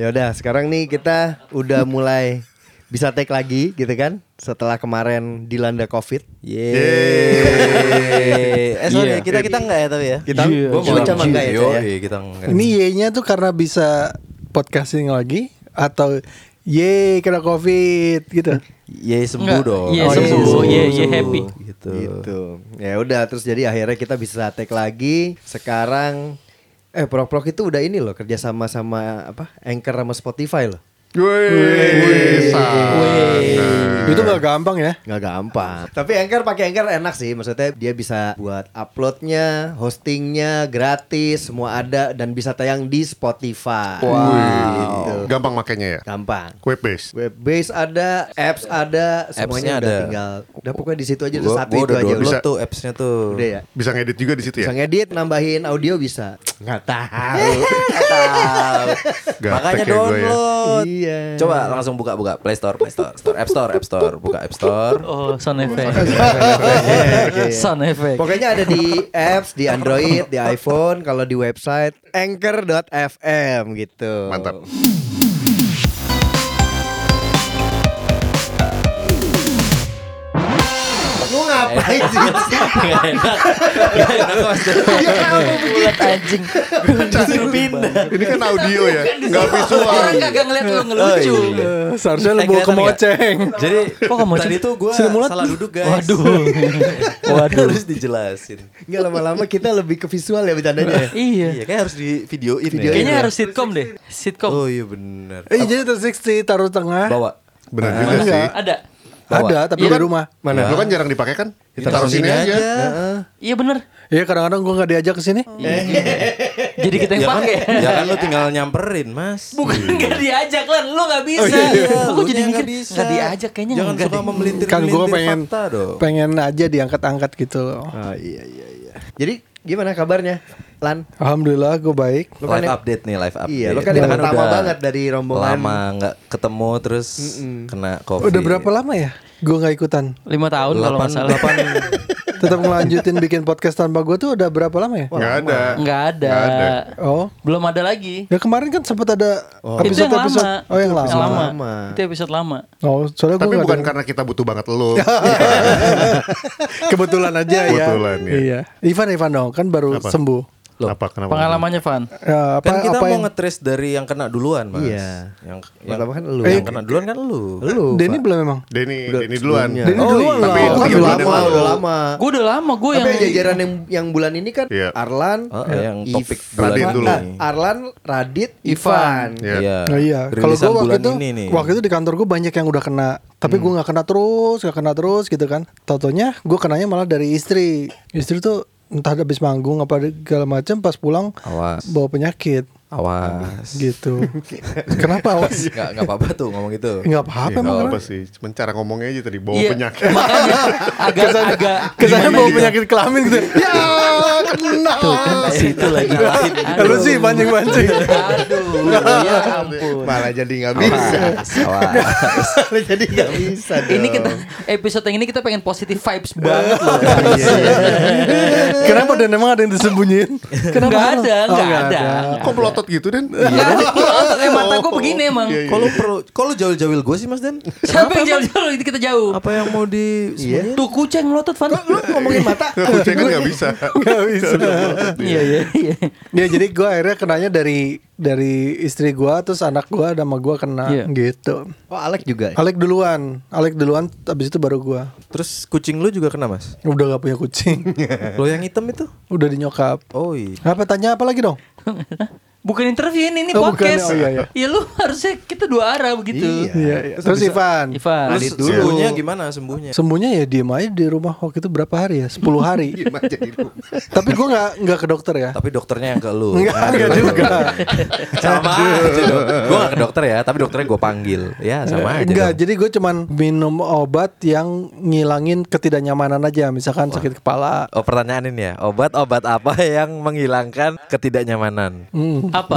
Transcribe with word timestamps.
Ya 0.00 0.08
udah, 0.08 0.32
sekarang 0.32 0.72
nih 0.72 0.88
kita 0.88 1.36
udah 1.52 1.84
mulai 1.84 2.40
bisa 2.88 3.12
take 3.12 3.28
lagi 3.28 3.70
gitu 3.70 3.92
kan 3.92 4.16
setelah 4.34 4.74
kemarin 4.74 5.44
dilanda 5.44 5.84
covid 5.84 6.24
Yeay. 6.40 6.72
Eh 8.80 8.88
sorry, 8.88 9.12
Iya. 9.12 9.20
kita 9.20 9.38
kita 9.44 9.58
enggak 9.60 9.78
ya 9.78 9.88
tapi 9.88 10.06
ya. 10.06 10.18
kita 10.24 10.42
Iya, 10.42 10.68
gua 10.72 10.80
mau 10.80 10.96
iya. 10.96 11.04
cuma 11.04 11.22
enggak 11.22 11.44
ya, 11.44 11.52
Yo, 11.52 11.60
Cak, 11.62 11.70
ya? 11.70 11.80
iya, 11.84 11.98
kita 12.00 12.16
enggak. 12.18 12.48
Ini 12.48 12.64
Y-nya 12.66 13.06
tuh 13.10 13.22
karena 13.22 13.50
bisa 13.52 13.88
podcasting 14.50 15.06
lagi 15.06 15.52
atau 15.70 16.18
ye 16.64 17.20
kena 17.20 17.38
covid 17.38 18.24
gitu. 18.26 18.56
Ye 18.88 19.22
sembuh 19.22 19.46
Enggak, 19.46 19.68
dong. 19.68 19.88
ye 19.92 20.00
Oh, 20.00 20.10
sembuh, 20.10 20.28
sembuh, 20.40 20.62
ye 20.64 20.80
ye 20.80 20.90
sembuh, 20.96 21.12
happy. 21.12 21.40
Gitu. 21.62 21.90
gitu 21.92 22.38
ya 22.76 22.96
udah 22.96 23.24
terus 23.24 23.40
jadi 23.40 23.64
akhirnya 23.66 23.96
kita 23.96 24.16
bisa 24.16 24.48
take 24.50 24.68
lagi 24.68 25.36
sekarang 25.42 26.36
eh 26.90 27.06
prok-prok 27.06 27.54
itu 27.54 27.70
udah 27.70 27.78
ini 27.78 28.02
loh 28.02 28.14
kerja 28.18 28.34
sama 28.34 28.66
sama 28.66 29.30
apa 29.30 29.54
anchor 29.62 29.94
sama 29.94 30.14
Spotify 30.14 30.66
loh 30.66 30.82
Wih, 31.10 32.46
sangat. 32.48 33.42
Itu 34.06 34.22
gak 34.22 34.38
gampang 34.40 34.74
ya. 34.76 34.92
nggak 35.00 35.20
gampang 35.20 35.86
tapi 35.88 36.14
anchor 36.14 36.42
pakai 36.42 36.70
anchor 36.70 36.86
enak 36.88 37.14
sih 37.14 37.30
maksudnya 37.32 37.70
dia 37.70 37.90
bisa 37.90 38.34
buat 38.34 38.66
uploadnya 38.72 39.74
hostingnya 39.74 40.66
gratis 40.66 41.46
semua 41.46 41.78
ada 41.78 42.10
dan 42.10 42.30
bisa 42.30 42.50
tayang 42.50 42.86
di 42.86 43.02
Spotify 43.02 43.98
gitu. 43.98 45.14
Gampang 45.26 45.52
makainya 45.52 45.88
ya. 45.88 46.00
gampang 46.00 46.54
Web 46.60 46.78
base. 46.80 47.10
web 47.12 47.30
base 47.32 47.70
ada 47.70 48.26
apps 48.32 48.66
ada 48.66 49.30
semuanya 49.30 49.46
Apps-nya 49.72 49.74
udah 49.76 49.86
ada. 49.88 49.98
tinggal 50.00 50.32
udah 50.56 50.72
pokoknya 50.72 50.96
di 50.96 51.06
situ 51.06 51.22
aja 51.22 51.36
udah 51.36 51.46
Gua, 51.46 51.58
satu 51.60 51.70
gua 51.70 51.78
itu 51.78 51.86
udah 51.86 51.94
aja 51.96 52.06
download 52.08 52.26
udah 52.28 52.40
tuh 52.40 52.56
apps-nya 52.56 52.90
tuh. 52.92 53.18
udah 53.32 53.48
ya 53.48 53.60
Bisa 53.72 53.90
ngedit 53.92 54.16
juga 54.16 54.32
di 54.32 54.42
situ 54.42 54.56
bisa 54.58 54.66
ya. 54.68 54.76
ngedit 54.76 55.08
nambahin 55.10 55.62
audio 55.64 55.94
bisa 55.96 56.34
nggak 56.60 56.80
tahu 56.84 57.50
Tahu. 58.10 58.88
Gaptek 59.38 59.52
Makanya 59.52 59.84
ya 59.84 59.94
gua 59.94 60.08
ya. 60.10 60.28
Iya. 61.00 61.40
Coba 61.40 61.72
langsung 61.72 61.94
buka 61.96 62.12
buka 62.12 62.36
Play 62.36 62.56
Store, 62.56 62.76
Play 62.76 62.92
Store, 62.92 63.16
Store, 63.16 63.36
App 63.40 63.48
Store, 63.48 63.70
App 63.72 63.84
Store, 63.86 64.14
buka 64.20 64.38
App 64.44 64.52
Store. 64.52 64.98
Oh, 65.04 65.40
sound 65.40 65.64
effect. 65.64 65.96
Oke. 65.96 67.44
sound 67.62 67.82
effect. 67.86 68.18
Pokoknya 68.20 68.52
ada 68.58 68.64
di 68.68 69.08
apps, 69.14 69.56
di 69.56 69.64
Android, 69.70 70.28
di 70.28 70.36
iPhone, 70.36 71.00
kalau 71.00 71.24
di 71.24 71.36
website 71.38 71.96
anchor.fm 72.12 73.62
gitu. 73.78 74.28
Mantap. 74.28 74.60
Lu 81.40 81.48
ngapain 81.48 82.02
sih? 82.04 82.18
Gak 82.90 83.02
enak. 83.06 83.36
Gak 83.96 84.10
enak 84.12 84.36
Mas. 84.38 84.60
Bulat 85.64 85.96
anjing. 85.98 86.42
Disuruh 87.10 87.48
pindah. 87.48 87.92
Ini 88.10 88.24
kan 88.26 88.40
audio 88.42 88.82
ya, 88.84 89.02
nggak 89.16 89.44
visual. 89.48 89.82
Orang 89.82 90.16
kagak 90.18 90.44
ngeliat 90.44 90.64
lu 90.66 90.82
ngelucu. 90.84 91.32
Oh, 91.32 91.42
iya. 91.48 91.64
Eh, 91.64 91.88
Seharusnya 91.96 92.32
lu 92.32 92.40
Eh, 92.40 92.46
bawa 92.46 92.52
ke 92.52 92.62
kelihatan 92.62 92.74
nggak? 92.76 92.88
moceng. 92.92 93.36
Jadi 93.56 93.78
Kok 94.00 94.16
kamu 94.16 94.34
tadi 94.36 94.56
tuh 94.58 94.72
gue 94.76 94.92
salah 94.92 95.46
duduk 95.46 95.70
guys. 95.72 95.88
Waduh. 95.88 96.20
Waduh. 97.36 97.64
Harus 97.64 97.82
dijelasin. 97.84 98.58
Enggak 98.84 99.00
lama-lama 99.02 99.44
kita 99.44 99.68
lebih 99.70 99.96
ke 99.96 100.06
visual 100.06 100.42
ya 100.42 100.52
bercandanya. 100.52 100.92
ya? 100.92 101.08
Iya. 101.12 101.48
Iya, 101.52 101.64
kayak 101.64 101.80
harus 101.80 101.94
di 101.94 102.10
videoin 102.24 102.68
Videoin 102.68 102.84
ya. 102.84 102.92
Kayaknya 102.92 103.14
harus 103.16 103.34
sitcom 103.34 103.68
deh. 103.70 103.86
Sitcom. 104.06 104.50
Oh 104.50 104.66
iya 104.66 104.84
benar. 104.84 105.42
Eh 105.46 105.62
jadi 105.62 105.82
360 105.84 106.44
taruh 106.44 106.68
tengah. 106.68 107.06
Bawa. 107.08 107.30
Benar 107.70 107.90
Ah, 107.92 108.00
juga 108.02 108.16
sih. 108.20 108.44
Ada. 108.52 108.74
Bawa. 109.30 109.46
Ada 109.46 109.60
tapi 109.70 109.80
Iya. 109.80 109.94
di 109.94 110.02
rumah. 110.02 110.24
Mana? 110.40 110.66
Lu 110.66 110.74
kan 110.74 110.86
jarang 110.86 111.06
dipakai 111.06 111.34
kan? 111.34 111.48
Kita 111.70 111.86
taruh 111.88 112.10
sini 112.10 112.26
sini 112.26 112.50
aja. 112.50 112.54
Iya 113.38 113.54
bener. 113.54 113.86
Iya 114.10 114.26
kadang-kadang 114.26 114.60
gua 114.60 114.74
nggak 114.76 114.90
diajak 114.90 115.14
ke 115.14 115.22
sini. 115.22 115.46
Jadi 116.82 116.96
kita 116.98 117.12
yang 117.14 117.22
Ya 117.22 117.28
kan, 117.28 117.38
pakai. 117.38 117.56
ya 117.78 117.90
kan 117.92 118.04
lu 118.04 118.16
tinggal 118.16 118.44
nyamperin 118.48 119.08
mas 119.10 119.52
Bukan 119.52 119.76
gak 119.94 120.16
diajak 120.16 120.64
lan, 120.64 120.84
lu 120.88 121.02
gak 121.04 121.22
bisa. 121.22 121.46
Iya, 121.46 121.88
Aku 122.08 122.16
lu 122.16 122.26
jadi 122.26 122.40
mikir 122.42 122.56
nggak 122.56 122.66
bisa. 122.66 122.94
gak 122.96 123.06
diajak 123.06 123.50
kayaknya 123.52 123.74
Jangan 123.76 123.94
suka 123.94 124.08
deh. 124.10 124.22
memelintir 124.24 124.66
Kan 124.66 124.82
gua 124.86 125.04
pengen 125.06 125.38
fakta 125.44 125.62
dong 125.68 125.96
pengen 125.98 126.30
aja 126.34 126.64
diangkat-angkat 126.66 127.30
gitu 127.36 127.58
loh. 127.60 127.84
Oh 127.84 128.14
iya 128.14 128.42
iya 128.42 128.66
iya. 128.66 128.92
Jadi 129.14 129.34
gimana 129.60 129.92
kabarnya? 129.92 130.40
Lan? 130.80 131.04
Alhamdulillah 131.16 131.76
gue 131.76 131.92
baik. 131.92 132.26
Lu 132.36 132.46
kan 132.46 132.56
Live 132.56 132.64
yang- 132.64 132.74
update 132.74 133.02
nih 133.04 133.16
live 133.18 133.36
update 133.36 133.52
Iya, 133.54 133.68
lu 133.70 133.80
kan 133.80 133.92
yang 133.92 134.08
pertama 134.08 134.32
udah 134.34 134.48
banget 134.50 134.76
dari 134.80 135.02
rombongan. 135.06 135.44
Lama 135.54 135.76
nggak 135.94 136.14
ketemu 136.26 136.70
terus 136.80 137.08
kena 137.66 137.92
covid 138.02 138.24
Udah 138.26 138.40
berapa 138.40 138.68
lama 138.70 138.92
ya? 138.94 139.10
Gue 139.38 139.56
nggak 139.56 139.74
ikutan. 139.74 140.04
Lima 140.24 140.48
tahun 140.48 140.74
kalau 140.74 140.96
nggak 140.98 141.10
salah. 141.10 141.28
Delapan 141.28 141.54
Tetap 142.40 142.56
ngelanjutin 142.56 143.20
bikin 143.20 143.44
podcast 143.44 143.76
tanpa 143.76 144.00
gue 144.00 144.16
tuh 144.16 144.32
udah 144.32 144.48
berapa 144.48 144.72
lama 144.72 144.96
ya? 144.96 145.06
Nggak 145.12 145.32
ada. 145.44 145.60
Nggak 145.76 146.00
ada. 146.08 146.30
Nggak 146.30 146.44
ada. 146.48 146.68
Oh, 146.98 147.28
Belum 147.44 147.60
ada 147.60 147.82
lagi. 147.82 148.24
ya 148.26 148.40
kemarin 148.40 148.68
kan 148.70 148.80
sempat 148.80 149.12
ada 149.12 149.44
Itu 149.60 149.68
yang 149.92 150.08
episode-episode. 150.08 150.40
lama. 150.40 150.64
Oh 150.66 150.78
yang 150.80 150.92
lama. 150.94 151.12
lama. 151.12 151.42
Lama. 151.46 151.72
Itu 151.92 152.00
episode 152.02 152.32
lama. 152.32 152.58
Oh, 152.80 153.04
soalnya 153.10 153.36
Tapi 153.38 153.60
bukan 153.60 153.84
karena 153.84 154.00
kita 154.00 154.24
butuh 154.24 154.40
banget 154.42 154.64
lu. 154.66 154.96
kebetulan 156.90 157.32
aja 157.34 157.58
ya. 157.60 157.86
Kebetulan, 157.86 158.18
ya. 158.22 158.32
Iya. 158.32 158.60
Ivan 158.82 159.08
Ivan 159.10 159.30
dong 159.30 159.50
kan 159.52 159.66
baru 159.68 160.00
Apa? 160.00 160.08
sembuh. 160.08 160.59
Apa 160.82 161.06
kenapa? 161.08 161.30
Pengalamannya 161.30 161.80
Van. 161.80 162.02
Ya, 162.20 162.42
apa 162.56 162.64
Kan 162.64 162.76
kita 162.80 162.96
apa 162.96 163.02
mau 163.02 163.10
yang 163.10 163.22
nge-trace 163.22 163.58
dari 163.58 163.88
yang 163.92 164.04
kena 164.04 164.26
duluan 164.26 164.66
mas 164.66 164.80
Iya. 164.80 165.34
Yang 165.42 165.58
yang, 165.78 165.90
Pertama 165.90 166.10
kan 166.10 166.22
lu. 166.24 166.42
yang 166.42 166.52
Eh, 166.52 166.62
kena 166.62 166.80
duluan 166.80 167.04
kan 167.04 167.16
lu 167.16 167.42
Lu. 167.60 167.86
Denny 167.94 168.16
belum 168.16 168.36
memang. 168.38 168.58
Denny, 168.66 168.98
Denny 169.08 169.36
duluan. 169.36 169.68
Denny 169.70 169.92
Oh, 169.94 170.10
duluan 170.10 170.36
iya. 170.36 170.42
Tapi 170.42 170.60
Oh, 170.60 170.72
udah 170.72 170.88
yang 170.88 171.02
lama, 171.02 171.36
udah 171.44 171.64
lama. 171.66 171.96
Gue 172.16 172.28
udah 172.30 172.44
lama 172.46 172.72
gue 172.74 172.90
Tapi 172.90 172.96
yang 172.96 173.08
yang 173.10 173.20
jajaran 173.22 173.56
yang 173.56 173.72
yang 173.90 174.06
bulan 174.08 174.32
ini 174.32 174.50
kan 174.50 174.66
Iya. 174.68 174.88
Arlan, 174.92 175.40
Oh, 175.48 175.64
yang 175.66 175.98
If- 176.02 176.14
topik 176.16 176.38
Radit 176.54 176.86
dulu. 176.90 177.06
ah, 177.06 177.20
Arlan, 177.42 177.78
Radit, 178.00 178.50
Ivan. 178.62 179.28
Iya. 179.36 179.56
Iya 179.58 179.76
Oh 179.86 179.98
iya, 179.98 180.20
kalau 180.30 180.54
gue 180.54 180.72
waktu 180.76 180.96
itu, 180.96 181.10
waktu 181.50 181.70
itu 181.72 181.80
di 181.80 181.90
kantor 181.90 182.12
gue 182.14 182.28
banyak 182.28 182.52
yang 182.52 182.66
udah 182.66 182.80
kena, 182.80 183.08
tapi 183.36 183.56
gue 183.56 183.70
nggak 183.70 183.86
kena 183.86 184.02
terus, 184.02 184.60
nggak 184.60 184.74
kena 184.74 184.92
terus 184.92 185.26
gitu 185.26 185.44
kan. 185.44 185.66
Totonya 185.82 186.36
gue 186.38 186.58
kenanya 186.58 186.86
malah 186.86 187.04
dari 187.04 187.30
istri. 187.30 187.90
Istri 188.10 188.38
tuh 188.38 188.64
entah 188.90 189.14
habis 189.14 189.38
manggung 189.38 189.78
apa 189.78 190.02
segala 190.02 190.44
macam, 190.44 190.78
pas 190.78 190.94
pulang 190.94 191.30
Awas 191.40 191.86
bawa 191.86 192.06
penyakit 192.06 192.66
Awas 192.90 193.78
gitu. 193.78 194.18
Kenapa 195.00 195.38
awas? 195.38 195.62
Nggak, 195.62 195.88
nggak 195.94 196.04
apa-apa 196.04 196.28
tuh 196.34 196.50
ngomong 196.50 196.74
gitu 196.74 197.06
Nggak 197.06 197.22
apa-apa 197.22 197.54
emang. 197.54 197.62
nggak 197.62 197.78
kenapa? 197.86 197.94
apa 197.94 198.00
sih. 198.02 198.20
Cuman 198.26 198.50
cara 198.50 198.70
ngomongnya 198.74 199.08
aja 199.08 199.22
tadi 199.22 199.38
bawa 199.38 199.56
Iya. 199.56 199.70
penyakit. 199.70 200.10
Makanya 200.18 200.58
agak 201.06 201.26
agak 201.30 201.78
Kesannya 201.94 202.30
bawa 202.34 202.42
gitu. 202.44 202.56
penyakit 202.58 202.82
kelamin 202.84 203.20
gitu. 203.24 203.38
Ya 203.54 203.70
kena. 204.54 204.92
Tuh 204.98 205.14
kan 205.14 205.36
situ 205.52 205.86
lagi. 205.88 206.14
Lu 206.80 206.96
sih 206.98 207.14
pancing-pancing. 207.16 207.86
Aduh, 207.90 209.18
ya 209.22 209.36
ampun. 209.60 210.02
Malah 210.02 210.32
jadi 210.32 210.50
nggak 210.50 210.74
bisa. 210.76 211.18
Malah 212.70 212.82
jadi 212.86 213.04
nggak 213.04 213.30
bisa. 213.34 213.74
Ini 213.86 214.06
kita 214.08 214.30
episode 214.66 215.04
yang 215.06 215.16
ini 215.18 215.26
kita 215.26 215.40
pengen 215.40 215.60
positive 215.60 215.98
vibes 215.98 216.32
banget 216.34 216.78
loh. 216.78 216.98
Kenapa 218.88 219.12
dan 219.14 219.30
emang 219.30 219.50
ada 219.52 219.60
yang 219.62 219.72
disembunyiin? 219.72 220.38
Kenapa? 220.72 220.90
Nggak 220.90 221.08
ada, 221.20 221.36
Oh, 221.46 221.56
nggak 221.56 221.82
ada. 221.88 222.00
Kok 222.42 222.52
melotot 222.54 222.86
gitu 222.86 223.08
Den? 223.10 223.30
Enggak, 223.30 223.66
eh, 224.40 224.50
mata 224.50 224.74
gue 224.78 224.92
begini 224.92 225.22
emang. 225.28 225.48
Iya, 225.48 225.60
iya. 225.66 225.70
Kalau 225.70 225.86
perlu 225.90 226.16
Kalau 226.30 226.52
jauh-jauhil 226.54 227.02
gue 227.02 227.16
sih 227.16 227.26
mas 227.26 227.40
Dan 227.40 227.58
Siapa 227.88 228.10
yang 228.12 228.26
jauh-jauh 228.38 228.70
ini 228.70 228.84
kita 228.84 228.98
jauh? 228.98 229.30
Apa 229.34 229.50
yang 229.62 229.66
mau 229.70 229.84
di 229.84 230.32
Iya. 230.36 230.74
Tuh 230.74 230.88
kucing 230.88 231.26
melotot 231.26 231.54
Van. 231.56 231.70
Lu 231.86 231.98
ngomongin 232.10 232.42
mata. 232.42 232.72
Kucing 232.74 233.14
kan 233.16 233.26
nggak 233.28 233.44
bisa. 233.46 233.68
Nggak 233.76 234.22
bisa. 234.30 234.39
Iya 235.18 235.40
iya 235.40 235.60
iya. 235.72 235.94
Ya 236.30 236.44
jadi 236.46 236.66
gue 236.68 236.84
akhirnya 236.84 237.16
kenanya 237.16 237.48
dari 237.48 237.80
dari 238.14 238.76
istri 238.78 239.10
gue 239.10 239.34
terus 239.42 239.60
anak 239.60 239.86
gue 239.86 240.04
sama 240.06 240.36
gue 240.36 240.54
kena 240.56 240.86
Iya. 240.90 241.04
gitu. 241.08 241.68
Oh, 241.86 241.96
Alek 241.96 242.22
juga. 242.22 242.52
Alek 242.52 242.76
duluan, 242.76 243.40
Alek 243.48 243.74
duluan, 243.74 244.08
abis 244.24 244.48
itu 244.48 244.56
baru 244.56 244.76
gue. 244.78 245.02
Terus 245.28 245.64
kucing 245.64 245.98
lu 245.98 246.08
juga 246.08 246.28
kena 246.28 246.44
mas 246.44 246.76
Udah 246.82 247.06
gak 247.10 247.22
punya 247.22 247.36
kucing, 247.36 247.94
Lo 248.38 248.44
yang 248.44 248.60
hitam 248.60 248.84
itu 248.86 249.06
udah 249.26 249.46
dinyokap. 249.46 250.02
Oh 250.10 250.32
iya 250.32 250.58
Apa 250.62 250.84
tanya 250.84 251.14
apa 251.14 251.22
lagi 251.22 251.40
dong? 251.40 251.56
Bukan 252.60 252.84
interview 252.86 253.24
ini, 253.24 253.40
ini 253.42 253.52
Oh, 253.52 253.66
bukan. 253.66 253.80
podcast. 253.80 254.04
Oh, 254.06 254.14
iya, 254.14 254.28
iya. 254.30 254.44
Ya 254.52 254.66
lu 254.66 254.84
harusnya 254.94 255.32
kita 255.34 255.64
dua 255.64 255.96
arah 255.96 256.12
begitu. 256.12 256.44
Iya. 256.44 256.72
Iya, 256.72 256.96
iya. 257.02 257.16
Terus 257.18 257.40
Ivan, 257.40 257.86
Ivan. 257.90 258.26
Adit 258.30 258.52
dulu. 258.52 258.68
sembuhnya 258.68 259.08
gimana 259.10 259.44
sembuhnya 259.48 259.90
sembuhnya 259.90 260.28
ya 260.34 260.44
diem 260.44 260.68
aja 260.68 260.88
di 260.90 261.06
rumah 261.06 261.32
waktu 261.34 261.56
itu 261.58 261.68
berapa 261.68 261.94
hari 261.96 262.20
ya? 262.20 262.28
10 262.28 262.40
hari. 262.60 262.88
Iya? 263.00 263.08
Tapi 264.10 264.30
gue 264.30 264.46
nggak 264.46 264.70
nggak 264.78 264.98
ke 264.98 265.06
dokter 265.06 265.34
ya. 265.34 265.50
Tapi 265.50 265.68
dokternya 265.70 266.08
yang 266.10 266.20
ke 266.20 266.30
lu 266.30 266.52
Enggak, 266.52 266.74
enggak 266.90 267.10
juga. 267.14 267.48
Sama 268.44 268.72
aja 268.76 269.22
dong 269.22 269.42
gak 269.70 269.88
ke 269.88 269.98
dokter 269.98 270.22
ya 270.26 270.38
Tapi 270.40 270.56
dokternya 270.58 270.86
gue 270.86 271.00
panggil 271.00 271.42
Ya 271.58 271.78
sama 271.84 272.08
aja 272.14 272.24
Enggak, 272.24 272.50
dong. 272.52 272.58
jadi 272.58 272.72
gue 272.76 272.88
cuman 272.90 273.14
minum 273.30 273.74
obat 273.78 274.36
yang 274.42 274.68
ngilangin 274.94 275.64
ketidaknyamanan 275.64 276.42
aja, 276.42 276.68
misalkan 276.68 277.08
sakit 277.08 277.40
kepala. 277.40 277.88
Oh 277.90 278.02
pertanyaan 278.02 278.48
ini 278.48 278.62
ya 278.64 278.74
Obat-obat 278.80 279.42
apa 279.44 279.72
yang 279.78 280.20
menghilangkan 280.20 281.00
ketidaknyamanan 281.08 282.10
Hmm. 282.10 282.49
Apa 282.52 282.76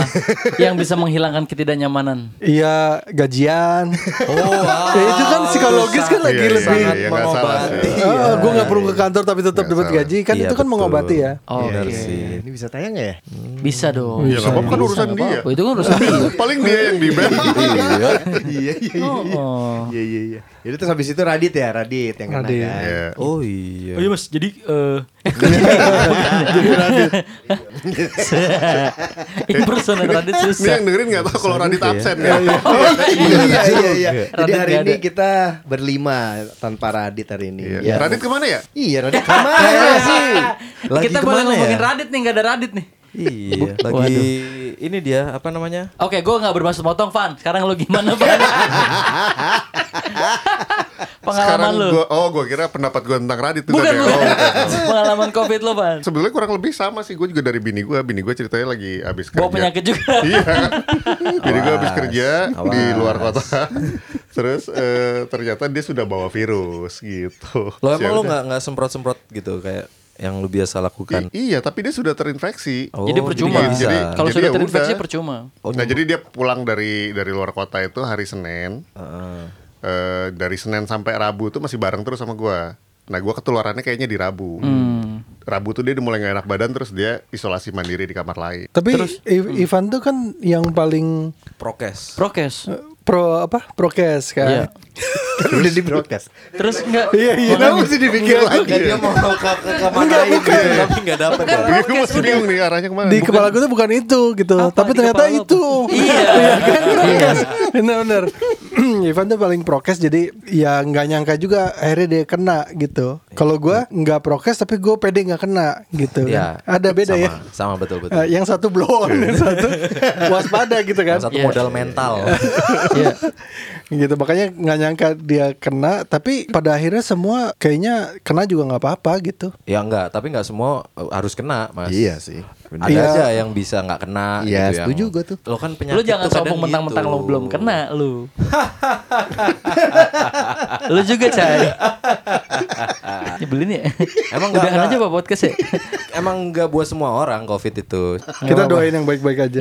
yang 0.58 0.74
bisa 0.74 0.94
menghilangkan 0.94 1.44
ketidaknyamanan? 1.44 2.30
Iya 2.38 3.02
gajian. 3.08 3.94
Oh, 4.24 4.34
wow. 4.64 4.94
Ya, 4.94 5.04
itu 5.10 5.24
kan 5.24 5.42
psikologis 5.48 6.06
kan 6.06 6.20
lagi 6.20 6.36
Iya, 6.36 6.44
iya, 6.44 6.54
lebih. 6.54 6.80
iya, 6.80 7.10
salah 7.10 7.62
sih. 7.68 7.92
Ah, 8.00 8.34
gue 8.36 8.52
nggak 8.52 8.68
perlu 8.68 8.84
ke 8.86 8.96
kantor 8.96 9.24
tapi 9.24 9.42
tetap 9.42 9.66
dapat 9.66 9.88
gaji 9.90 10.18
kan 10.22 10.36
Iya, 10.36 10.46
itu 10.46 10.54
kan 10.54 10.64
betul. 10.64 10.74
mengobati 10.76 11.16
ya. 11.20 11.32
Oh, 11.46 11.66
oke. 11.66 11.90
sih. 11.90 12.40
Ini 12.40 12.50
bisa 12.50 12.68
tayang 12.68 12.94
ya? 12.94 13.18
Bisa 13.60 13.90
dong. 13.90 14.26
Ya 14.26 14.38
nggak 14.38 14.52
apa-apa 14.52 14.70
kan 14.70 14.80
urusan 14.82 15.08
dia. 15.14 15.40
Oh, 15.42 15.50
itu 15.50 15.62
kan 15.62 15.72
urusan 15.74 15.96
dia. 16.02 16.12
Paling 16.34 16.60
dia 16.62 16.80
yang 16.88 16.98
di 16.98 17.10
band. 17.10 17.34
Iya. 17.34 18.12
Iya 18.54 18.74
iya 18.74 18.74
iya. 18.78 19.02
Oh. 19.34 19.88
Iya 19.90 20.04
iya 20.04 20.22
iya. 20.30 20.42
Jadi 20.64 20.80
terus 20.80 20.88
habis 20.88 21.12
itu 21.12 21.20
Radit 21.20 21.52
ya, 21.52 21.68
Radit 21.70 22.16
yang 22.16 22.30
kena 22.32 22.40
Radit. 22.42 22.64
kan. 22.64 22.80
Iya. 22.80 23.04
Oh 23.20 23.44
iya. 23.44 23.94
Oh 23.96 24.00
iya 24.00 24.10
mas, 24.10 24.24
jadi 24.28 24.48
eh 24.56 25.00
impersonate 29.50 30.10
Radit 30.10 30.34
Ini 30.34 30.44
susah. 30.50 30.68
yang 30.72 30.82
dengerin 30.88 31.08
nggak 31.12 31.24
tahu 31.28 31.38
kalau 31.42 31.58
Radit 31.60 31.82
absen 31.84 32.18
ya. 32.18 32.36
iya 33.12 33.62
iya 33.68 33.92
iya. 33.94 34.12
Jadi 34.32 34.34
Radit 34.34 34.56
hari 34.56 34.72
nggak 34.72 34.84
ini 34.84 34.94
ada. 34.94 35.04
kita 35.04 35.30
berlima 35.66 36.18
tanpa 36.58 36.88
Radit 36.92 37.28
hari 37.28 37.46
ini. 37.52 37.62
Iya. 37.64 37.80
Ya. 37.84 37.96
Radit 38.00 38.20
ke 38.20 38.30
mana 38.30 38.46
ya? 38.48 38.60
Iya 38.72 38.98
Radit 39.04 39.20
ke 39.20 39.30
mana 39.30 39.52
sih? 40.00 40.28
Lagi 40.90 41.04
Kita 41.08 41.20
boleh 41.20 41.22
ke 41.22 41.28
mana 41.28 41.42
ngomongin 41.52 41.76
ya? 41.76 41.80
Radit 41.82 42.08
nih, 42.08 42.20
nggak 42.20 42.34
ada 42.34 42.44
Radit 42.46 42.72
nih. 42.72 42.86
Iya, 43.14 43.78
lagi 43.80 44.18
ini 44.76 44.98
dia 44.98 45.30
apa 45.30 45.48
namanya? 45.48 45.94
Oke, 45.96 46.20
gue 46.20 46.34
nggak 46.36 46.50
bermaksud 46.52 46.82
motong, 46.82 47.14
Van. 47.14 47.38
Sekarang 47.38 47.64
lu 47.64 47.78
gimana, 47.78 48.14
Van? 48.14 48.40
Pengalaman 51.24 51.48
Sekarang 51.48 51.74
lu. 51.74 51.88
gua, 51.94 52.06
oh 52.10 52.28
gue 52.30 52.44
kira 52.46 52.66
pendapat 52.68 53.02
gue 53.02 53.18
tentang 53.18 53.40
Radit 53.40 53.64
tuh 53.64 53.72
Bukan, 53.72 53.86
tadi. 53.86 53.96
bukan. 53.96 54.28
Oh. 54.28 54.84
Pengalaman 54.84 55.30
COVID 55.32 55.62
lo, 55.62 55.72
Van. 55.74 55.98
Sebetulnya 56.02 56.32
kurang 56.32 56.52
lebih 56.52 56.72
sama 56.72 57.00
sih 57.00 57.16
Gue 57.16 57.32
juga 57.32 57.40
dari 57.42 57.64
bini 57.64 57.80
gue 57.80 57.96
Bini 58.04 58.20
gue 58.20 58.34
ceritanya 58.34 58.76
lagi 58.76 59.00
habis 59.00 59.32
kerja 59.32 59.40
Bawa 59.40 59.50
penyakit 59.50 59.84
juga. 59.86 60.14
Iya 60.26 60.44
Bini 61.40 61.60
gue 61.62 61.74
habis 61.74 61.92
kerja 61.94 62.28
Di 62.52 62.60
Awas. 62.60 62.98
luar 62.98 63.16
kota 63.22 63.42
Terus 64.36 64.68
eh, 64.68 65.24
ternyata 65.28 65.72
dia 65.72 65.84
sudah 65.86 66.04
bawa 66.04 66.28
virus 66.28 67.00
gitu 67.00 67.72
Lo 67.72 67.88
emang 67.90 68.02
Ya 68.02 68.10
lo 68.10 68.22
nggak 68.22 68.42
nggak 68.50 68.62
semprot-semprot 68.62 69.20
gitu 69.32 69.64
kayak 69.64 69.88
yang 70.16 70.38
lu 70.38 70.48
biasa 70.48 70.78
lakukan? 70.80 71.28
I- 71.28 71.50
Iya 71.50 71.60
tapi 71.60 71.82
dia 71.82 71.90
sudah 71.90 72.14
terinfeksi 72.14 72.92
Oh, 72.92 73.04
Jadi 73.04 73.20
percuma. 73.20 73.66
bisa. 73.66 73.84
Jadi- 73.84 74.02
Kalau 74.14 74.28
jadi 74.28 74.36
sudah 74.36 74.46
ya 74.46 74.56
terinfeksi 74.56 74.92
udah. 74.92 75.00
percuma. 75.00 75.36
Oh, 75.60 75.72
Nah 75.72 75.84
jadi 75.84 76.02
dia 76.04 76.18
pulang 76.18 76.62
dari 76.62 77.10
dari 77.10 77.30
luar 77.30 77.50
kota 77.50 77.80
itu 77.80 78.00
hari 78.00 78.24
Senin 78.24 78.86
Heeh. 78.92 79.42
Eh, 79.80 80.28
Dari 80.32 80.56
Senin 80.56 80.86
sampai 80.86 81.12
Rabu 81.14 81.50
tuh 81.50 81.60
masih 81.60 81.76
bareng 81.76 82.02
terus 82.02 82.16
sama 82.16 82.32
gue 82.32 82.60
Nah 83.04 83.20
gue 83.20 83.34
ketularannya 83.34 83.82
kayaknya 83.82 84.06
di 84.06 84.16
Rabu 84.16 84.58
Hmm. 84.58 85.26
Rabu 85.42 85.74
tuh 85.74 85.84
dia 85.84 85.92
udah 85.92 86.00
mulai 86.02 86.18
gak 86.20 86.34
enak 86.34 86.48
badan 86.48 86.72
Terus 86.72 86.90
dia 86.90 87.20
isolasi 87.28 87.70
mandiri 87.70 88.06
di 88.06 88.14
kamar 88.14 88.38
lain 88.38 88.68
Tapi 88.70 88.96
I- 89.26 89.60
Ivan 89.60 89.90
tuh 89.90 90.00
kan 90.00 90.16
yang 90.40 90.72
paling 90.72 91.36
prokes. 91.58 92.16
Prokes. 92.16 92.70
eh, 92.70 92.80
pro 93.04 93.40
apa 93.40 93.60
prokes 93.72 94.32
kan. 94.32 94.48
Iya. 94.50 94.66
Kan 95.34 95.50
udah 95.58 95.74
di 95.74 95.82
broadcast. 95.82 96.30
Terus 96.54 96.86
enggak 96.86 97.10
Iya 97.10 97.34
iya. 97.36 97.54
Kenapa 97.58 97.82
mesti 97.82 97.98
dipikir 97.98 98.38
lagi? 98.38 98.70
Kayak 98.70 98.82
dia 98.86 98.96
mau 98.96 99.10
ke 99.10 99.30
ke, 99.34 99.52
ke 99.66 99.88
mana 99.90 100.14
lain 100.22 100.30
gitu, 100.38 100.54
tapi 100.78 101.00
nggak 101.02 101.20
dapet 101.20 101.44
ya. 101.44 101.58
Gue 101.82 101.96
masih 101.98 102.22
bingung 102.22 102.46
nih 102.46 102.58
arahnya 102.62 102.88
ke 102.88 102.96
mana 102.96 103.08
Di 103.10 103.18
kepala 103.20 103.48
gue 103.50 103.58
tuh 103.58 103.72
bukan 103.74 103.90
itu 103.92 104.22
gitu, 104.38 104.58
Apa 104.62 104.78
tapi 104.78 104.92
di 104.94 104.98
ternyata 105.02 105.24
itu. 105.26 105.42
tuh? 105.50 105.90
Iya. 105.98 106.22
kan 106.62 106.84
prokes. 106.86 107.40
Bener-bener. 107.76 108.24
Ivan 109.10 109.26
tuh 109.26 109.38
paling 109.38 109.62
prokes 109.64 109.98
jadi 109.98 110.22
ya 110.46 110.82
nggak 110.82 111.06
nyangka 111.08 111.34
juga 111.38 111.74
akhirnya 111.74 112.08
dia 112.08 112.24
kena 112.24 112.58
gitu. 112.72 113.18
Kalau 113.34 113.58
gue 113.58 113.78
nggak 113.90 114.22
prokes 114.22 114.62
tapi 114.62 114.78
gue 114.78 114.96
pede 115.02 115.26
nggak 115.26 115.42
kena 115.42 115.82
gitu. 115.90 116.30
Iya. 116.30 116.62
kan. 116.62 116.78
Ada 116.78 116.90
beda 116.94 117.14
sama, 117.16 117.26
ya. 117.26 117.30
Sama 117.50 117.74
betul 117.82 117.98
betul. 118.00 118.22
Eh, 118.22 118.28
yang 118.30 118.46
satu 118.46 118.70
blow 118.70 118.86
on, 119.02 119.18
yang 119.18 119.34
satu 119.36 119.66
waspada 120.30 120.78
gitu 120.86 121.02
kan. 121.02 121.18
Yang 121.18 121.26
satu 121.26 121.38
Iya. 121.42 121.46
modal 121.50 121.68
mental. 121.74 122.14
Iya. 122.94 123.14
gitu 124.06 124.14
makanya 124.18 124.46
nggak 124.54 124.78
nyangka 124.80 125.08
dia 125.18 125.46
kena 125.58 126.06
tapi 126.06 126.50
pada 126.50 126.74
akhirnya 126.74 127.04
semua 127.06 127.54
kayaknya 127.58 128.18
kena 128.26 128.46
juga 128.50 128.74
nggak 128.74 128.82
apa-apa 128.82 129.14
gitu 129.22 129.48
ya 129.70 129.84
enggak, 129.84 130.10
tapi 130.14 130.32
enggak 130.34 130.48
semua 130.48 130.88
uh, 130.98 131.10
harus 131.12 131.34
kena, 131.38 131.70
Mas. 131.76 131.92
Iya 131.92 132.18
sih. 132.20 132.42
Ada 132.76 132.90
Iya. 132.90 133.04
aja 133.06 133.26
yang 133.36 133.50
bisa 133.52 133.76
nggak 133.80 134.00
kena 134.02 134.28
Iya, 134.40 134.42
gitu 134.42 134.50
yang- 134.50 134.76
setuju 134.80 135.04
gua 135.10 135.24
tuh. 135.24 135.38
Lo 135.44 135.56
kan 135.56 135.72
penyakit 135.74 135.94
Lu 135.94 136.02
jangan 136.02 136.26
sombong 136.28 136.60
mentang-mentang 136.60 137.04
gitu. 137.04 137.12
lo 137.12 137.18
belum 137.22 137.44
kena 137.48 137.78
lu. 137.92 138.28
lu 140.90 141.00
juga 141.04 141.28
cai. 141.30 141.60
Nyebelin 143.40 143.70
ya. 143.72 143.84
Emang 144.32 144.50
Udahan 144.52 144.72
nggak- 144.74 144.88
aja 144.90 144.96
pak 145.00 145.12
podcast 145.12 145.42
ya. 145.44 145.54
Emang 146.16 146.36
enggak 146.46 146.68
buat 146.68 146.84
semua 146.84 147.12
orang 147.12 147.44
Covid 147.44 147.74
itu. 147.80 148.04
kita 148.42 148.64
doain 148.66 148.92
yang 148.92 149.04
baik-baik 149.04 149.44
aja 149.44 149.60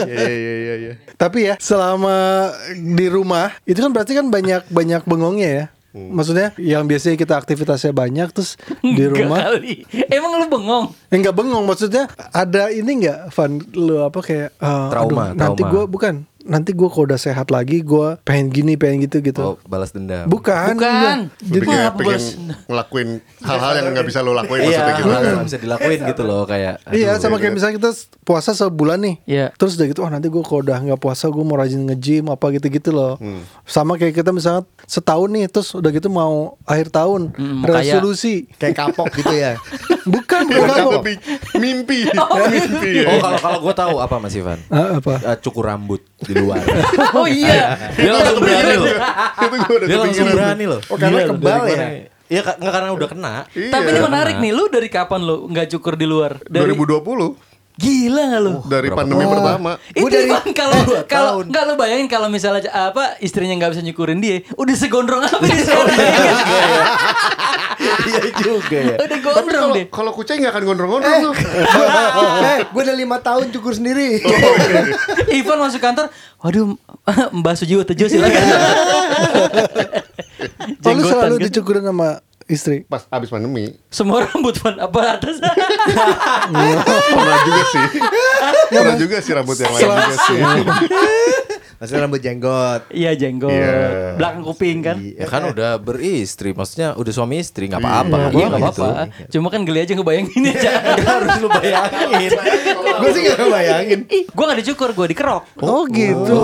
Iya 0.00 0.28
iya 0.28 0.52
iya 0.56 0.74
iya. 0.76 0.92
tapi 1.14 1.44
ya 1.44 1.54
selama 1.56 2.48
di 2.72 3.06
rumah 3.06 3.52
itu 3.62 3.78
kan 3.78 3.90
berarti 3.90 4.12
kan 4.12 4.26
banyak 4.26 4.62
banyak 4.68 5.00
bengongnya 5.04 5.48
ya 5.48 5.64
maksudnya 5.90 6.54
yang 6.56 6.86
biasanya 6.86 7.18
kita 7.18 7.34
aktivitasnya 7.34 7.90
banyak 7.90 8.30
terus 8.30 8.54
di 8.78 9.04
rumah 9.10 9.50
kali. 9.50 9.82
Emang 10.06 10.38
lu 10.38 10.46
bengong? 10.46 10.86
enggak 11.10 11.34
bengong 11.34 11.66
maksudnya 11.66 12.06
ada 12.30 12.70
ini 12.70 13.02
enggak 13.02 13.34
Van 13.34 13.58
lu 13.74 14.06
apa 14.06 14.18
kayak 14.22 14.48
eh, 14.54 14.88
Trauma, 14.94 15.34
aduh, 15.34 15.38
nanti 15.38 15.62
trauma. 15.66 15.72
gue 15.74 15.82
bukan 15.90 16.14
nanti 16.42 16.72
gue 16.72 16.86
kalau 16.86 17.04
udah 17.04 17.16
sehat 17.16 17.48
lagi 17.48 17.80
gue 17.80 18.16
pengen 18.22 18.48
gini 18.48 18.74
pengen 18.74 19.04
gitu 19.04 19.20
gitu 19.20 19.42
Oh, 19.42 19.56
balas 19.62 19.90
dendam. 19.90 20.24
bukan 20.24 20.72
Bukan. 20.72 21.18
Jadi 21.38 21.64
kayak 21.64 21.92
pengen 21.94 22.12
bos. 22.12 22.24
ngelakuin 22.66 23.08
hal-hal 23.38 23.72
yang 23.74 23.86
nggak 23.90 24.06
bisa 24.06 24.18
lo 24.20 24.32
lakuin 24.32 24.60
Iya, 24.62 24.68
maksudnya 24.80 24.94
gitu 24.94 25.08
kan. 25.10 25.44
bisa 25.44 25.58
dilakuin 25.58 25.98
gitu 26.06 26.22
loh 26.22 26.42
kayak. 26.44 26.74
Iya 26.88 27.08
aduh, 27.10 27.20
sama 27.20 27.36
kayak 27.36 27.52
misalnya 27.52 27.74
kita 27.76 27.90
puasa 28.22 28.50
sebulan 28.50 28.98
nih 28.98 29.16
Iya. 29.26 29.46
Terus 29.52 29.74
udah 29.74 29.86
gitu 29.86 30.00
Wah 30.00 30.10
nanti 30.10 30.26
gue 30.26 30.40
kalau 30.40 30.60
udah 30.60 30.78
nggak 30.80 30.98
puasa 30.98 31.26
Gue 31.26 31.42
mau 31.42 31.54
rajin 31.54 31.82
nge-gym 31.82 32.26
Apa 32.26 32.48
gitu-gitu 32.50 32.90
loh 32.90 33.20
Sama 33.62 33.94
kayak 33.94 34.14
kita 34.14 34.30
misalnya 34.30 34.62
Setahun 34.82 35.28
nih 35.28 35.46
Terus 35.46 35.72
udah 35.72 35.90
gitu 35.90 36.08
mau 36.08 36.56
Akhir 36.62 36.88
tahun 36.88 37.32
Hmm. 37.32 37.62
Resolusi 37.62 38.48
Kayak 38.54 38.76
kapok 38.80 39.12
gitu 39.14 39.30
ya. 39.30 39.54
Bukan 40.02 40.48
bukan 40.48 40.80
lebih 40.96 41.16
mimpi, 41.54 42.08
mimpi 42.08 42.90
ya. 42.98 43.06
Oh, 43.06 43.20
kalau 43.20 43.38
kalau 43.38 43.58
gue 43.60 43.74
tahu 43.76 43.94
apa 44.00 44.16
Mas 44.16 44.32
Ivan? 44.32 44.56
Ah, 44.66 44.96
Apa 44.96 45.20
Eh, 45.22 45.36
cukur 45.38 45.68
rambut 45.68 46.00
di 46.30 46.34
luar. 46.38 46.62
Oh 47.18 47.26
iya. 47.26 47.74
Dia 47.98 48.10
langsung 48.14 48.38
berani 48.38 48.74
loh. 48.78 48.86
Itu 49.34 49.56
gue 49.58 49.76
udah 49.76 49.88
Dia 49.90 49.98
langsung 49.98 50.14
kepikiran. 50.22 50.36
berani 50.38 50.64
loh. 50.70 50.80
Oh, 50.86 50.96
karena 50.96 51.18
kebal 51.26 51.60
ya? 51.66 51.76
Iya, 52.30 52.40
nggak 52.46 52.72
karena 52.72 52.90
udah 52.94 53.08
kena. 53.10 53.34
Iya. 53.50 53.70
Tapi 53.74 53.86
ini 53.90 54.00
menarik 54.00 54.36
nih. 54.38 54.52
Lu 54.54 54.64
dari 54.70 54.86
kapan 54.86 55.20
lu 55.26 55.50
nggak 55.50 55.66
cukur 55.74 55.98
di 55.98 56.06
luar? 56.06 56.38
Dari 56.46 56.70
2020 56.70 57.49
Gila 57.80 58.22
nggak 58.28 58.42
lu? 58.42 58.52
dari 58.68 58.88
pandemi 58.90 59.24
pertama. 59.24 59.80
Itu 59.88 60.04
Gua 60.04 60.10
dari 60.10 60.28
kan 60.28 60.44
kalau 60.52 60.78
kalau 61.08 61.30
tahun. 61.40 61.44
nggak 61.48 61.64
lo 61.64 61.74
bayangin 61.74 62.06
kalau 62.06 62.28
misalnya 62.28 62.68
apa 62.68 63.16
istrinya 63.18 63.56
nggak 63.56 63.72
bisa 63.72 63.80
nyukurin 63.80 64.20
dia, 64.20 64.44
udah 64.52 64.76
segondrong 64.76 65.24
apa 65.24 65.40
dia? 65.40 65.64
Iya 67.80 68.20
juga 68.36 68.76
ya. 68.76 68.96
udah 68.98 69.08
Tapi 69.08 69.24
gondrong 69.24 69.48
kalau 69.56 69.72
deh. 69.72 69.86
kalau 69.88 70.10
kucing 70.12 70.44
nggak 70.44 70.52
akan 70.52 70.64
gondrong-gondrong 70.66 71.20
tuh. 71.22 71.34
eh, 72.52 72.58
gue 72.62 72.82
udah 72.82 72.92
lima 72.94 73.16
tahun 73.18 73.48
cukur 73.50 73.72
sendiri. 73.72 74.20
Ivan 75.40 75.58
masuk 75.58 75.80
kantor, 75.80 76.12
waduh 76.38 76.76
Mbak 77.32 77.54
Sujiwo 77.56 77.82
Tejo 77.82 78.06
silakan. 78.06 78.44
Oh 80.80 80.92
lu 80.92 81.02
selalu 81.02 81.34
kan? 81.38 81.44
dicukurin 81.48 81.84
sama 81.84 82.20
istri 82.50 82.82
Pas 82.90 83.06
abis 83.08 83.30
pandemi 83.30 83.70
Semua 83.88 84.26
rambut 84.26 84.58
Van 84.58 84.76
apa 84.82 85.00
atas? 85.16 85.38
pernah 87.14 87.38
juga 87.46 87.62
sih. 87.70 87.82
Pernah 88.70 88.96
juga 88.98 89.16
sih 89.22 89.32
rambut 89.32 89.56
yang 89.56 89.72
lain 89.72 89.82
juga 89.86 90.16
sih. 90.26 90.38
Maksudnya 91.80 92.02
rambut 92.02 92.20
jenggot. 92.20 92.82
Iya 92.90 93.16
jenggot, 93.16 93.48
Iya. 93.50 94.12
belakang 94.14 94.42
kuping 94.44 94.78
kan? 94.80 94.96
Ya 95.00 95.24
kan 95.24 95.48
udah 95.48 95.80
beristri, 95.80 96.52
maksudnya 96.52 96.92
udah 96.92 97.08
suami 97.08 97.40
istri 97.40 97.66
nggak 97.66 97.80
apa-apa. 97.80 98.18
Iya 98.30 98.46
nggak 98.46 98.62
gitu. 98.68 98.84
apa-apa. 98.84 99.02
Cuma 99.26 99.48
kan 99.48 99.64
geli 99.64 99.80
aja 99.80 99.92
ngebayangin 99.92 100.42
aja. 100.46 100.70
Harus 101.10 101.36
lu 101.38 101.48
bayangin. 101.48 102.30
gue 103.00 103.10
sih 103.10 103.22
gak 103.24 103.40
bayangin. 103.42 104.00
Ih, 104.06 104.22
gue 104.26 104.44
gak 104.44 104.58
dicukur, 104.60 104.92
gue 104.92 105.06
dikerok. 105.08 105.42
Oh, 105.58 105.88
gitu 105.88 106.36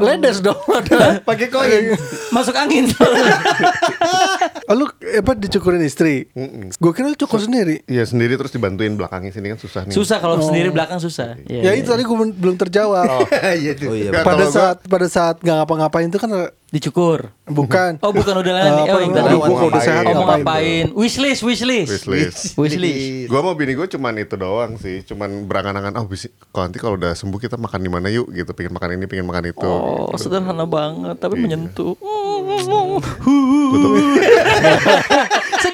Ledes 0.00 0.42
dong 0.42 0.58
Pakai 1.28 1.46
koin. 1.46 1.94
Masuk 2.30 2.52
angin. 2.52 2.90
oh, 4.66 4.74
Lu 4.74 4.84
apa 4.90 5.32
dicukurin 5.34 5.80
istri 5.80 6.26
Gue 6.74 6.90
kira 6.90 7.06
lu 7.06 7.16
cukur 7.16 7.38
sendiri 7.38 7.84
Iya 7.86 8.04
sendiri 8.04 8.34
terus 8.34 8.50
dibantuin 8.50 8.94
belakangnya 8.94 9.30
sini 9.30 9.54
kan 9.54 9.58
susah 9.58 9.86
nih. 9.86 9.94
susah 9.94 10.18
kalau 10.18 10.40
sendiri 10.40 10.68
belakang 10.68 10.98
susah. 10.98 11.38
Iya, 11.44 11.60
Ya 11.60 11.70
iya. 11.70 11.80
itu 11.80 11.88
tadi 11.88 12.02
gue 12.02 12.16
belum 12.32 12.56
terjawab 12.58 13.28
Iya 13.30 13.72
tuh. 13.74 13.88
Oh 13.88 13.94
iya. 13.94 14.10
Nggak, 14.10 14.24
Pada 14.24 14.44
gua- 14.44 14.52
saat 14.64 14.76
pada 14.88 15.06
saat 15.12 15.36
nggak 15.44 15.56
ngapa-ngapain 15.60 16.08
itu 16.08 16.16
kan 16.16 16.32
dicukur. 16.74 17.30
bukan 17.44 18.00
Oh 18.02 18.10
bukan 18.10 18.34
udah 18.40 18.52
lain 18.56 18.72
nih. 18.72 18.84
Apa, 18.88 18.96
Oh 18.96 19.04
aduh, 19.04 19.14
tadi. 19.14 19.34
gua 19.36 19.46
kalau 19.46 19.68
udah 19.70 19.82
sehat 19.84 20.02
Oh 20.08 20.12
mau 20.16 20.24
ngapain? 20.26 20.84
Wishlist, 20.96 21.44
wishlist. 21.44 21.92
Wishlist. 21.92 22.40
Wishlist. 22.60 23.28
Gua 23.30 23.40
mau 23.46 23.54
bini 23.54 23.78
gue 23.78 23.86
cuman 23.86 24.16
itu 24.18 24.34
doang 24.34 24.74
sih, 24.80 25.04
cuman 25.06 25.46
berangan-angan 25.46 26.02
oh 26.02 26.06
bisa 26.08 26.26
kalau 26.50 26.66
nanti 26.66 26.78
kalau 26.82 26.98
udah 26.98 27.14
sembuh 27.14 27.38
kita 27.38 27.54
makan 27.60 27.78
di 27.78 27.90
mana 27.92 28.10
yuk 28.10 28.26
gitu, 28.32 28.50
pengen 28.56 28.74
makan 28.74 28.90
ini, 28.98 29.06
pengen 29.06 29.28
makan 29.28 29.44
itu. 29.54 29.62
Oh 29.62 30.10
gitu. 30.10 30.26
sederhana 30.26 30.66
banget 30.66 31.14
tapi 31.20 31.38
menyentuh. 31.38 31.94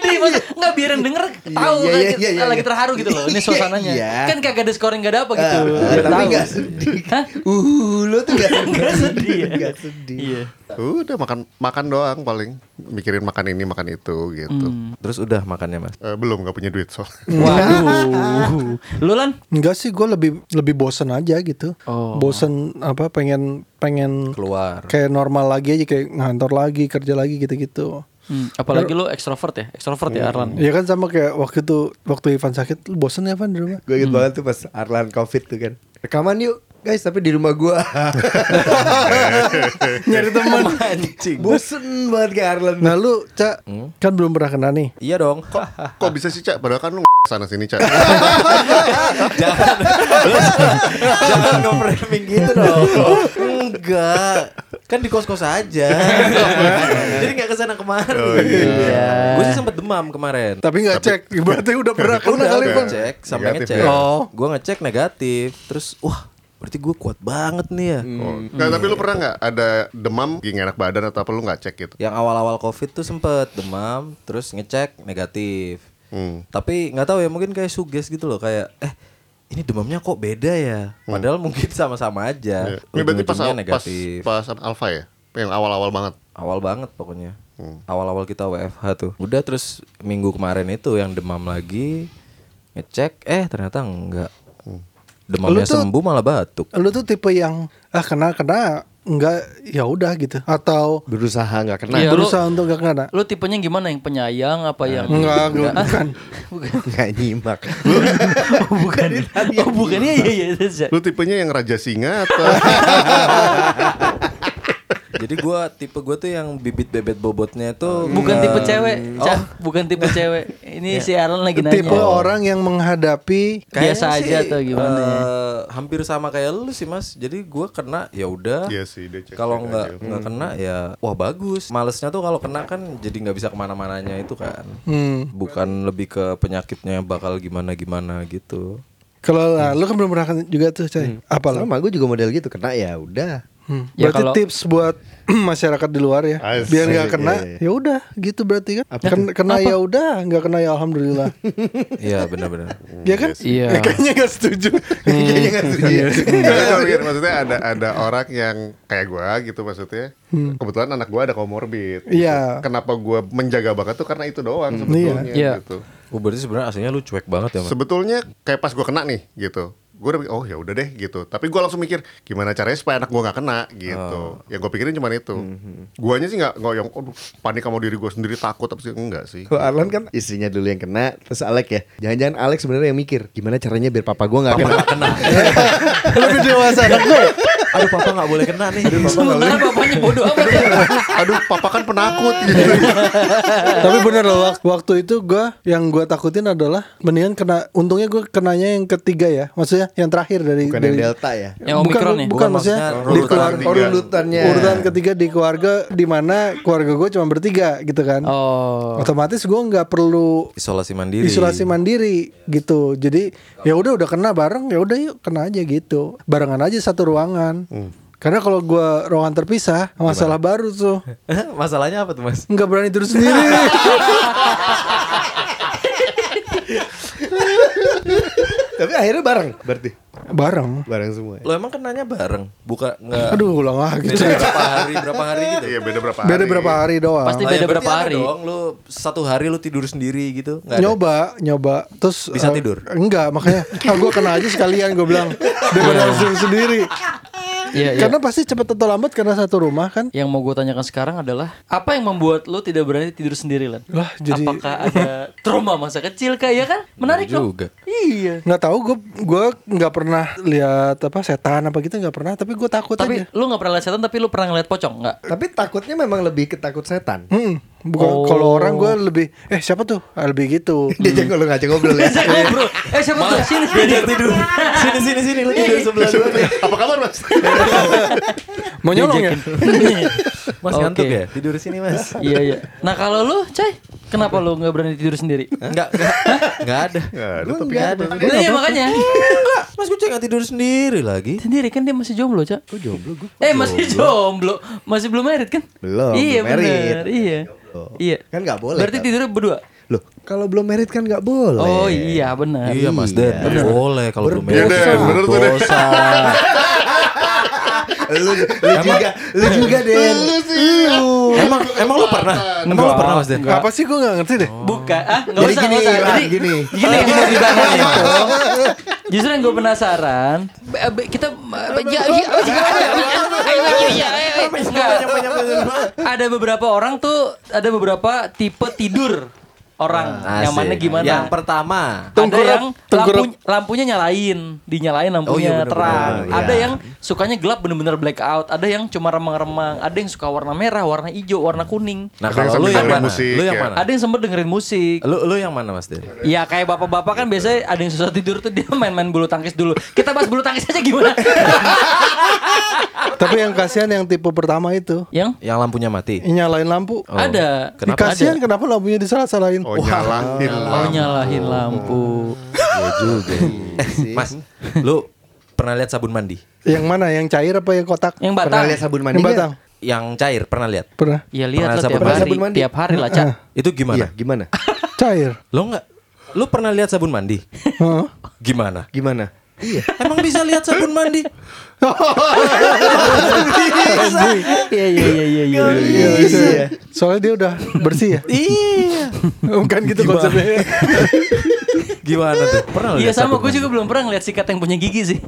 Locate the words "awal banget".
86.33-86.91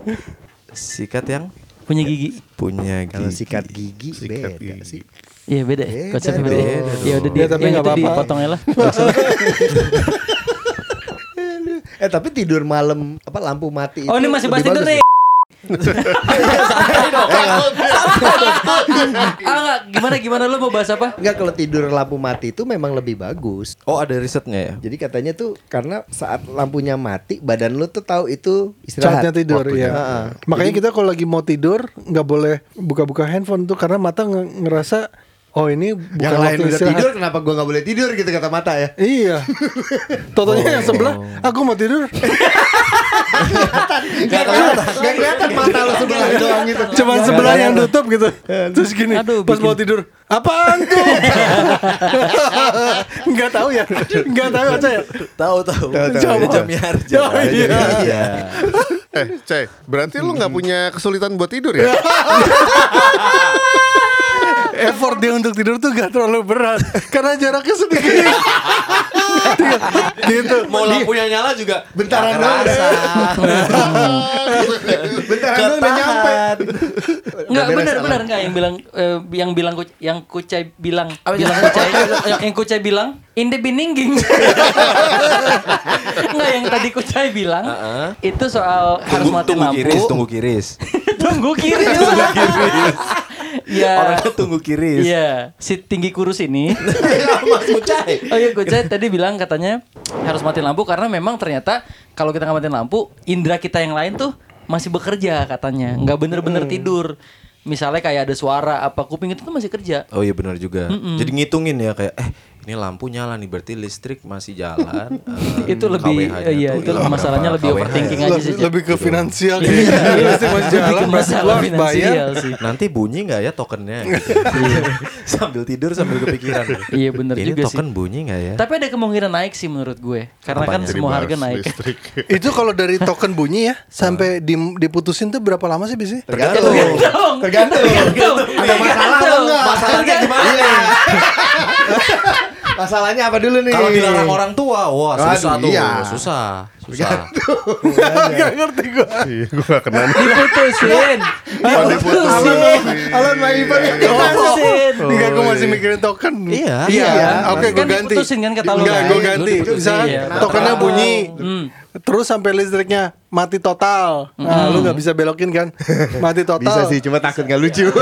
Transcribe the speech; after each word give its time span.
sikat 0.70 1.26
yang 1.26 1.44
Punya 1.82 2.00
gigi. 2.02 2.38
punya 2.54 3.04
Kalau 3.06 3.26
gigi. 3.26 3.38
sikat 3.38 3.64
gigi 3.66 4.10
Sikat 4.14 4.54
beda 4.54 4.76
gigi. 4.78 4.86
sih. 4.86 5.00
Iya 5.44 5.62
beda, 5.64 5.84
Beda 5.84 6.10
konsepnya 6.12 6.42
beda. 6.44 6.62
Ya 7.02 7.14
udah 7.18 7.30
dia 7.32 7.46
tapi 7.46 7.62
yang 7.64 7.72
nggak 7.74 7.84
apa-apa. 7.84 7.98
dipotong 8.14 8.38
aja 8.38 8.48
lah. 8.52 8.60
Eh 11.98 12.10
tapi 12.10 12.34
tidur 12.34 12.66
malam 12.66 13.14
apa 13.22 13.38
lampu 13.38 13.70
mati 13.70 14.10
Oh 14.10 14.18
ini 14.18 14.26
masih 14.26 14.50
bahas 14.50 14.66
tidur 14.66 14.82
ah 19.42 19.86
gimana 19.86 20.16
gimana 20.18 20.44
lu 20.46 20.58
mau 20.58 20.70
bahas 20.70 20.90
apa? 20.90 21.14
Enggak 21.16 21.34
kalau 21.38 21.52
tidur 21.52 21.86
lampu 21.88 22.16
mati 22.18 22.50
itu 22.50 22.62
memang 22.64 22.92
lebih 22.92 23.14
bagus. 23.14 23.78
Oh 23.84 23.98
ada 23.98 24.16
risetnya 24.16 24.58
ya? 24.58 24.74
Jadi 24.80 24.96
katanya 24.98 25.32
tuh 25.32 25.54
karena 25.68 26.02
saat 26.10 26.42
lampunya 26.46 26.98
mati 26.98 27.38
badan 27.38 27.74
lu 27.74 27.86
tuh 27.86 28.02
tahu 28.02 28.26
itu 28.26 28.74
istirahat. 28.82 29.22
Saatnya 29.22 29.32
tidur 29.34 29.62
Waktunya. 29.64 29.86
ya. 29.86 29.92
Heeh. 29.92 30.24
Makanya 30.46 30.72
kita 30.74 30.88
kalau 30.90 31.06
lagi 31.08 31.24
mau 31.24 31.42
tidur 31.42 31.86
nggak 31.94 32.26
boleh 32.26 32.56
buka-buka 32.74 33.24
handphone 33.24 33.64
tuh 33.64 33.78
karena 33.78 33.98
mata 33.98 34.26
nge- 34.26 34.66
ngerasa 34.66 34.98
oh 35.52 35.66
ini 35.66 35.92
bukan 35.92 36.16
Yang 36.18 36.32
lain 36.32 36.42
waktu 36.42 36.62
udah 36.62 36.72
istirahat. 36.72 36.96
tidur 36.96 37.10
kenapa 37.12 37.36
gua 37.38 37.52
nggak 37.54 37.68
boleh 37.68 37.82
tidur 37.82 38.08
gitu 38.10 38.24
kata 38.26 38.48
mata 38.48 38.72
ya. 38.74 38.88
Iya. 38.94 39.36
Totonya 40.36 40.70
yang 40.76 40.84
sebelah, 40.84 41.14
aku 41.40 41.58
mau 41.60 41.74
tidur. 41.74 42.08
Gak 44.22 44.44
kelihatan, 44.44 44.86
gak 44.94 45.12
kelihatan 45.14 45.48
mata 45.52 45.78
lu 45.82 45.92
sebelah 45.96 46.28
doang 46.32 46.64
gitu. 46.64 46.82
Cuman 46.94 47.18
sebelah 47.22 47.54
yang 47.56 47.72
tutup 47.74 48.04
gitu. 48.06 48.28
Terus 48.46 48.90
gini, 48.92 49.14
Aduh, 49.14 49.42
pas 49.42 49.56
bikin- 49.56 49.64
mau 49.64 49.74
tidur, 49.74 50.00
apaan 50.26 50.78
tuh? 50.80 51.04
Nggak 53.32 53.50
tahu 53.50 53.68
ya, 53.70 53.84
nggak 54.06 54.48
tahu 54.48 54.68
aja 54.70 54.88
ya. 54.90 55.02
Tahu 55.34 55.58
tahu. 55.64 55.86
Tahu. 55.90 56.08
Jam 56.14 56.38
Jamyar. 56.46 56.94
Oh, 56.94 57.30
iya. 57.42 57.66
Iya. 57.98 58.22
Eh, 59.10 59.26
Cai, 59.42 59.64
berarti 59.84 60.16
lu 60.18 60.32
nggak 60.32 60.52
punya 60.52 60.78
kesulitan 60.88 61.34
buat 61.34 61.50
tidur 61.50 61.74
ya? 61.74 61.92
Effort 64.84 65.16
dia 65.16 65.32
untuk 65.32 65.52
tidur 65.52 65.76
tuh 65.76 65.90
gak 65.90 66.10
terlalu 66.10 66.40
berat 66.42 66.80
karena 67.08 67.36
jaraknya 67.36 67.74
sedikit. 67.74 68.12
gitu. 70.28 70.56
Mau 70.66 70.84
lampunya 70.84 71.24
nyala 71.28 71.52
juga 71.52 71.84
Bentaran 71.92 72.36
doang. 72.36 72.62
Bentaran 75.24 75.56
doang 75.56 75.78
udah 75.78 75.92
nyampe. 75.92 76.32
Enggak 77.42 77.66
benar 77.68 77.96
benar 78.00 78.20
enggak 78.22 78.40
yang 78.40 78.52
bilang 78.52 78.74
eh, 78.92 79.18
yang 79.32 79.50
bilang 79.52 79.74
Ku- 79.74 79.96
yang 79.98 80.18
Kucai 80.22 80.72
bilang 80.74 81.08
bilang 81.10 81.38
bilang? 81.38 81.58
Kucai 81.60 81.88
yang, 82.40 82.54
Kucai 82.54 82.80
bilang 82.80 83.08
in 83.34 83.48
the 83.48 83.58
beginning. 83.58 83.94
Enggak 86.32 86.50
yang 86.50 86.64
tadi 86.68 86.88
Kucai 86.90 87.28
bilang 87.30 87.64
itu 88.20 88.44
soal 88.46 89.00
harus 89.00 89.26
Tunggu, 89.26 89.32
mati 89.34 89.48
tunggu 89.48 89.64
lampu. 89.64 89.76
kiris, 89.78 90.02
tunggu 90.06 90.26
kiris. 90.26 90.68
tunggu 91.18 91.52
kiris. 91.54 91.98
Ya. 93.68 93.94
Orangnya 94.00 94.30
tunggu 94.32 94.58
kiris. 94.58 95.04
Iya, 95.04 95.52
si 95.60 95.76
tinggi 95.80 96.08
kurus 96.14 96.40
ini. 96.40 96.72
Mas 97.50 97.68
Ucai. 97.68 98.32
Oh 98.32 98.38
iya, 98.38 98.50
Kucai 98.56 98.88
tadi 98.88 99.06
bilang 99.12 99.36
katanya 99.36 99.84
harus 100.24 100.40
matiin 100.40 100.64
lampu 100.64 100.82
karena 100.88 101.08
memang 101.08 101.36
ternyata 101.36 101.84
kalau 102.16 102.32
kita 102.32 102.48
nggak 102.48 102.58
matiin 102.62 102.74
lampu, 102.74 103.12
indera 103.28 103.60
kita 103.60 103.80
yang 103.84 103.92
lain 103.92 104.16
tuh 104.16 104.32
masih 104.70 104.88
bekerja 104.88 105.44
katanya, 105.44 105.98
nggak 105.98 106.18
bener-bener 106.18 106.64
tidur. 106.64 107.20
Misalnya 107.62 108.02
kayak 108.02 108.26
ada 108.26 108.34
suara 108.34 108.82
apa 108.82 109.06
kuping 109.06 109.38
itu 109.38 109.46
tuh 109.46 109.54
masih 109.54 109.70
kerja. 109.70 110.10
Oh 110.10 110.26
iya 110.26 110.34
benar 110.34 110.58
juga. 110.58 110.90
Jadi 110.90 111.30
ngitungin 111.30 111.78
ya 111.78 111.94
kayak 111.94 112.14
eh 112.18 112.28
ini 112.62 112.74
lampu 112.74 113.06
nyala 113.06 113.34
nih 113.34 113.46
berarti 113.46 113.74
listrik 113.74 114.22
masih 114.22 114.54
jalan. 114.54 115.18
eh, 115.66 115.74
itu 115.74 115.84
lebih 115.84 116.30
KWH-nya 116.30 116.46
eh, 116.46 116.54
iya 116.54 116.70
itu 116.72 116.88
berapa 116.88 117.10
masalahnya 117.10 117.50
lebih 117.50 117.68
KWH-nya. 117.68 117.82
overthinking 117.82 118.20
aja 118.22 118.38
sih. 118.38 118.54
Lebih 118.54 118.82
ke 118.84 118.94
finansial 118.96 119.58
Iya, 119.58 119.66
gitu. 119.72 119.90
iya. 119.90 120.50
Masih 121.10 121.34
jalan, 121.34 121.58
harus 121.58 121.70
bayar. 121.74 122.26
sih. 122.38 122.52
Nanti 122.56 122.84
bunyi 122.86 123.26
nggak 123.26 123.40
ya 123.40 123.52
tokennya? 123.52 124.06
sambil 125.32 125.62
tidur 125.62 125.90
sambil 125.90 126.20
kepikiran. 126.20 126.66
Iya, 126.90 127.10
bener 127.10 127.34
Ini 127.34 127.50
juga 127.50 127.62
sih. 127.62 127.66
token 127.68 127.88
bunyi 127.90 128.18
nggak 128.26 128.40
ya? 128.40 128.54
Tapi 128.54 128.72
ada 128.76 128.86
kemungkinan 128.88 129.30
naik 129.32 129.52
sih 129.52 129.66
menurut 129.66 129.98
gue. 129.98 130.30
Karena 130.40 130.62
kan 130.62 130.70
Apanya? 130.78 130.84
Jadi 130.84 130.94
semua 130.94 131.10
harga 131.12 131.34
naik. 131.36 131.62
Itu 132.28 132.48
kalau 132.50 132.72
dari 132.72 132.96
token 132.96 133.32
bunyi 133.32 133.60
ya 133.64 133.76
sampai 133.86 134.38
di- 134.38 134.76
diputusin 134.78 135.28
tuh 135.28 135.38
berapa 135.38 135.66
lama 135.66 135.84
sih 135.84 135.94
biasanya? 135.94 136.22
Tergantung. 136.24 136.62
Tergantung. 136.70 137.34
Tergantung. 137.42 137.82
Tergantung. 137.82 138.36
Ada 138.54 138.74
masalah 138.76 139.06
apa 139.12 139.26
enggak? 139.34 139.62
Masalahnya 139.66 140.14
gimana? 140.20 140.66
Masalahnya 142.82 143.30
apa 143.30 143.38
dulu 143.38 143.58
nih? 143.62 143.70
Kalau 143.70 143.88
dilarang 143.88 144.26
orang 144.28 144.52
tua, 144.52 144.90
wah 144.90 145.14
susah 145.14 145.54
Aduh, 145.54 145.62
tuh, 145.62 145.70
iya. 145.70 146.02
susah, 146.02 146.44
susah. 146.80 147.30
Gak 148.32 148.50
ngerti 148.58 148.84
gua. 148.90 149.06
Iya, 149.22 149.46
gue 149.46 149.64
gak 149.64 149.82
kena 149.86 150.02
nih. 150.02 150.14
Diputusin. 150.24 151.18
Oh, 151.62 151.82
diputusin. 151.86 152.80
Alan 153.08 153.36
main 153.38 153.56
Ivan 153.56 153.80
yang 153.80 153.98
Diputusin. 153.98 154.94
Enggak, 154.98 155.28
gue 155.30 155.44
masih 155.46 155.66
mikirin 155.68 155.98
token. 155.98 156.34
Iya. 156.44 156.78
Iya. 156.86 157.06
Iya. 157.08 157.30
Oke, 157.50 157.66
gue 157.68 157.78
Kan 157.78 157.86
ganti. 157.86 158.02
diputusin 158.10 158.38
kan 158.40 158.52
kata 158.52 158.70
lu 158.72 158.78
Enggak, 158.80 158.94
kan? 158.94 159.06
gue 159.06 159.20
ganti. 159.22 159.54
Misalkan 159.70 160.06
Iya. 160.08 160.22
tokennya 160.36 160.74
bunyi. 160.76 161.12
Terus 162.00 162.24
sampai 162.24 162.56
listriknya 162.56 163.12
mati 163.28 163.60
total. 163.60 164.32
Nah, 164.40 164.72
lu 164.72 164.80
nggak 164.80 164.96
bisa 164.96 165.12
belokin 165.12 165.52
kan? 165.52 165.68
Mati 166.24 166.48
total. 166.48 166.64
Bisa 166.64 166.88
sih, 166.88 167.04
cuma 167.04 167.20
takut 167.20 167.44
gak 167.44 167.60
lucu. 167.60 167.84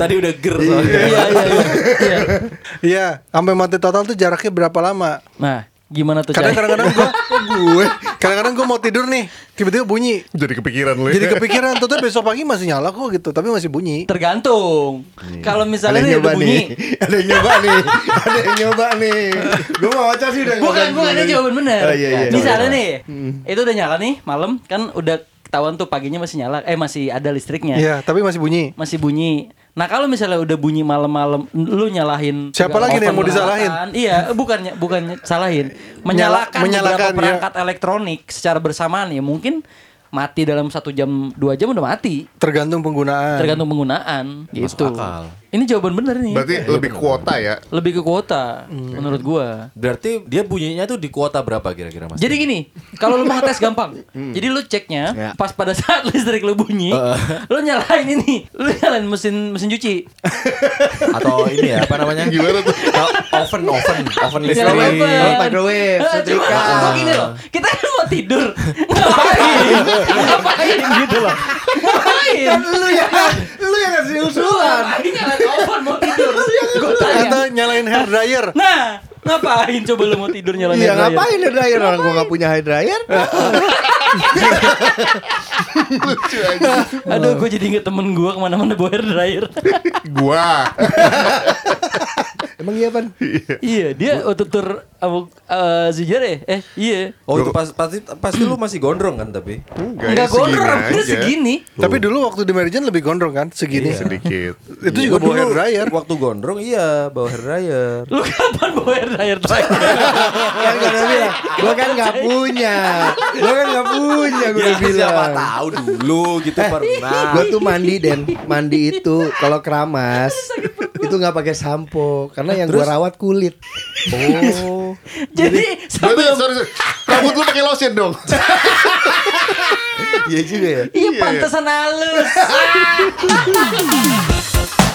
Tadi 0.00 0.14
udah 0.18 0.32
ger 0.34 0.56
soalnya. 0.58 0.90
Iya 0.90 1.06
iya 1.06 1.22
iya. 1.46 1.62
Iya. 2.02 2.18
Iya, 2.84 3.06
sampai 3.30 3.54
mati 3.56 3.78
total 3.80 4.02
tuh 4.04 4.18
jaraknya 4.18 4.50
berapa 4.52 4.78
lama? 4.82 5.22
Nah, 5.40 5.64
gimana 5.84 6.24
tuh 6.24 6.32
Kadang 6.32 6.56
kadang-kadang 6.56 6.90
gua 6.90 7.08
gue 7.76 7.86
kadang-kadang 8.16 8.52
gua 8.56 8.66
mau 8.66 8.80
tidur 8.80 9.04
nih, 9.04 9.28
tiba-tiba 9.52 9.84
bunyi. 9.84 10.24
Jadi 10.32 10.52
kepikiran 10.56 10.96
lu. 10.96 11.12
ya. 11.12 11.20
Jadi 11.20 11.26
kepikiran 11.36 11.76
tuh 11.76 11.86
besok 12.00 12.24
pagi 12.24 12.42
masih 12.42 12.72
nyala 12.72 12.88
kok 12.88 13.04
gitu, 13.12 13.30
tapi 13.30 13.52
masih 13.52 13.68
bunyi. 13.68 14.08
Tergantung. 14.08 15.04
Kalau 15.44 15.62
Ada 15.62 15.70
misalnya 15.70 16.00
yang 16.00 16.08
nih 16.08 16.14
nyoba 16.16 16.24
udah 16.24 16.36
bunyi. 16.40 16.48
nih. 16.48 16.64
Ada 17.04 17.14
yang 17.14 17.28
nyoba 17.28 17.52
nih. 17.60 17.78
Ada 18.24 18.38
yang 18.40 18.56
nyoba 18.56 18.86
nih. 18.96 19.20
Gue 19.76 19.90
mau 19.92 20.04
baca 20.08 20.26
sih 20.32 20.40
udah. 20.40 20.56
Bukan 20.56 20.86
bukan 20.96 21.12
ini 21.12 21.24
jawaban 21.28 21.52
benar. 21.60 21.82
Oh, 21.84 21.94
iya, 21.94 22.08
iya. 22.08 22.28
Misalnya 22.32 22.68
nih, 22.72 22.88
itu 23.44 23.60
udah 23.60 23.74
nyala 23.76 23.96
nih 24.00 24.14
malam 24.24 24.50
kan 24.64 24.88
udah 24.88 25.16
ketahuan 25.54 25.78
tuh 25.78 25.86
paginya 25.86 26.18
masih 26.18 26.42
nyala, 26.42 26.66
eh 26.66 26.74
masih 26.74 27.14
ada 27.14 27.30
listriknya. 27.30 27.78
Iya, 27.78 27.94
tapi 28.02 28.26
masih 28.26 28.42
bunyi. 28.42 28.74
Masih 28.74 28.98
bunyi. 28.98 29.54
Nah 29.78 29.86
kalau 29.86 30.10
misalnya 30.10 30.42
udah 30.42 30.58
bunyi 30.58 30.82
malam-malam, 30.82 31.46
lu 31.54 31.86
nyalahin 31.86 32.50
Siapa 32.50 32.74
lagi 32.82 32.98
nih 32.98 33.06
yang 33.06 33.14
mau 33.14 33.22
disalahin? 33.22 33.70
Iya, 33.94 34.16
bukannya 34.34 34.72
bukan 34.74 35.02
salahin, 35.22 35.70
menyalakan, 36.02 36.58
menyalakan, 36.66 36.90
beberapa 36.90 37.06
ya. 37.06 37.14
perangkat 37.14 37.52
elektronik 37.62 38.20
secara 38.34 38.58
bersamaan 38.58 39.14
ya 39.14 39.22
mungkin 39.22 39.62
mati 40.10 40.42
dalam 40.46 40.70
satu 40.70 40.90
jam 40.90 41.30
dua 41.38 41.54
jam 41.54 41.70
udah 41.70 41.86
mati, 41.94 42.26
Tergantung 42.38 42.82
penggunaan. 42.82 43.38
tergantung 43.38 43.66
penggunaan 43.70 44.46
gitu. 44.50 44.90
akal. 44.90 45.30
Ini 45.54 45.70
jawaban 45.70 45.94
bener 45.94 46.18
nih. 46.18 46.34
Berarti 46.34 46.54
lebih 46.66 46.90
kuota 46.90 47.38
ya. 47.38 47.54
lebih 47.70 47.94
ke 47.94 48.02
kuota 48.02 48.66
menurut 48.66 49.22
gua. 49.22 49.70
Berarti 49.70 50.26
dia 50.26 50.42
bunyinya 50.42 50.82
tuh 50.82 50.98
di 50.98 51.06
kuota 51.06 51.38
berapa 51.40 51.70
kira-kira 51.70 52.10
Mas? 52.10 52.18
Jadi 52.18 52.34
gini, 52.34 52.58
kalau 52.98 53.14
lu 53.14 53.24
mau 53.24 53.38
ngetes 53.38 53.62
gampang. 53.62 54.02
Jadi 54.10 54.46
lu 54.50 54.60
ceknya 54.60 55.04
Ya. 55.14 55.30
pas 55.38 55.54
pada 55.54 55.70
saat 55.70 56.02
listrik 56.10 56.42
lu 56.42 56.58
bunyi, 56.58 56.90
lu 57.46 57.58
nyalain 57.62 58.02
ini, 58.02 58.50
lu 58.50 58.66
nyalain 58.66 59.06
mesin 59.06 59.54
mesin 59.54 59.70
cuci. 59.70 60.10
atau 61.16 61.46
ini 61.46 61.70
ya 61.70 61.86
apa 61.86 62.02
namanya? 62.02 62.26
Gimana 62.26 62.58
tuh? 62.58 62.74
Oven 63.38 63.62
oven 63.70 63.98
oven 64.10 64.42
listrik. 64.42 64.66
Nyalain 64.66 64.98
oven. 64.98 65.22
Oh, 65.22 65.34
microwave, 65.38 66.02
setrika. 66.02 66.42
Cuma 66.50 66.66
cuma 66.66 66.88
gini 66.98 67.12
loh, 67.14 67.30
kita 67.54 67.66
kan 67.70 67.88
mau 67.94 68.06
tidur. 68.10 68.44
Ngapain? 68.90 69.76
Ngapain 70.02 70.78
gitu 70.98 71.16
loh. 71.22 71.34
Ngapain? 71.78 72.58
lu 72.58 72.88
yang 72.90 73.10
lu 73.62 73.76
yang 73.78 73.92
ngasih 73.94 74.18
usulan. 74.26 74.82
Oven 75.46 75.80
mau 75.82 75.96
tidur? 75.98 76.32
Gua 76.82 76.92
tanya. 76.96 77.22
Atau 77.26 77.42
nyalain 77.50 77.86
hair 77.86 78.06
dryer. 78.06 78.46
Nah, 78.52 78.98
ngapain 79.22 79.80
coba 79.84 80.02
lu 80.04 80.16
mau 80.16 80.28
tidur 80.28 80.54
nyalain 80.54 80.76
Iya 80.76 80.84
air 80.84 80.96
dryer? 80.96 81.10
ngapain 81.10 81.38
hair 81.38 81.52
dryer 81.52 81.80
orang 81.80 82.00
gua 82.00 82.12
nggak 82.14 82.28
punya 82.28 82.46
hair 82.50 82.64
dryer. 82.64 83.00
Lucu 85.90 86.38
aja. 86.38 86.86
Aduh, 87.10 87.34
gue 87.34 87.48
jadi 87.50 87.64
inget 87.66 87.84
temen 87.84 88.14
gue 88.14 88.30
ke 88.30 88.38
mana-mana 88.38 88.74
bawa 88.74 88.90
hair 88.90 89.04
dryer. 89.04 89.44
Gua. 90.10 90.64
Emang 92.56 92.74
iya 92.74 92.88
pan? 92.88 93.10
iya, 93.60 93.92
dia 93.92 94.22
waktu 94.22 94.44
tur 94.46 94.66
uh, 95.00 95.24
uh, 95.48 95.88
Zijar 95.90 96.22
ya? 96.22 96.36
Eh, 96.46 96.60
iya. 96.76 97.00
Oh 97.24 97.36
itu 97.36 97.50
pas, 97.50 97.68
pasti 97.70 98.00
pasti 98.18 98.42
lu 98.42 98.56
masih 98.56 98.78
gondrong 98.78 99.16
kan 99.16 99.28
tapi? 99.30 99.60
Enggak, 99.74 100.08
Enggak 100.14 100.26
ya, 100.26 100.32
gondrong, 100.32 100.80
dia 100.90 101.04
segini. 101.04 101.54
Tapi 101.74 101.96
dulu 101.98 102.24
waktu 102.26 102.42
di 102.44 102.52
Meridian 102.52 102.84
lebih 102.84 103.04
gondrong 103.04 103.34
kan, 103.34 103.48
segini. 103.50 103.92
Sedikit. 103.92 104.56
Itu 104.88 104.98
juga 104.98 105.16
bawa 105.20 105.34
hair 105.36 105.50
dryer. 105.50 105.86
Waktu 105.88 106.12
gondrong 106.16 106.58
iya 106.60 107.08
bawa 107.08 107.28
hair 107.32 107.42
dryer. 107.42 107.98
Lu 108.08 108.20
kapan 108.22 108.70
bawa 108.74 108.92
hair 108.94 109.08
dryer 109.10 109.38
terakhir? 109.40 109.70
Kan 110.64 110.74
gua 110.74 110.88
udah 110.88 111.04
bilang, 111.04 111.34
gua 111.60 111.72
kan 111.74 111.88
nggak 111.94 112.14
punya. 112.24 112.76
Gua 113.36 113.52
kan 113.52 113.66
nggak 113.68 113.86
punya 113.86 114.46
gua 114.50 114.62
Ya, 114.64 114.70
udah 114.72 114.78
bilang. 114.80 114.96
siapa 114.96 115.24
tahu 115.32 115.66
dulu 115.74 116.24
gitu 116.42 116.60
pernah. 116.60 117.20
Gue 117.34 117.44
tuh 117.50 117.60
mandi 117.60 117.94
den, 118.00 118.20
mandi 118.44 118.80
itu 118.90 119.16
kalau 119.36 119.58
keramas 119.60 120.34
itu 121.04 121.14
nggak 121.20 121.36
pakai 121.36 121.54
sampo 121.54 122.32
karena 122.32 122.64
yang 122.64 122.68
gua 122.72 122.96
rawat 122.96 123.20
kulit. 123.20 123.60
Oh. 124.64 124.96
Jadi 125.38 125.60
Berarti, 125.60 125.92
sebelum 125.92 126.36
sorry, 126.36 126.54
sorry. 126.56 126.68
Rambut 127.04 127.32
lu 127.36 127.42
pakai 127.44 127.64
lotion 127.64 127.92
dong. 127.92 128.14
Iya 130.24 130.40
juga 130.40 130.68
ya. 130.72 130.84
Iya 130.88 131.10
pantesan 131.20 131.68
halus. 131.68 132.28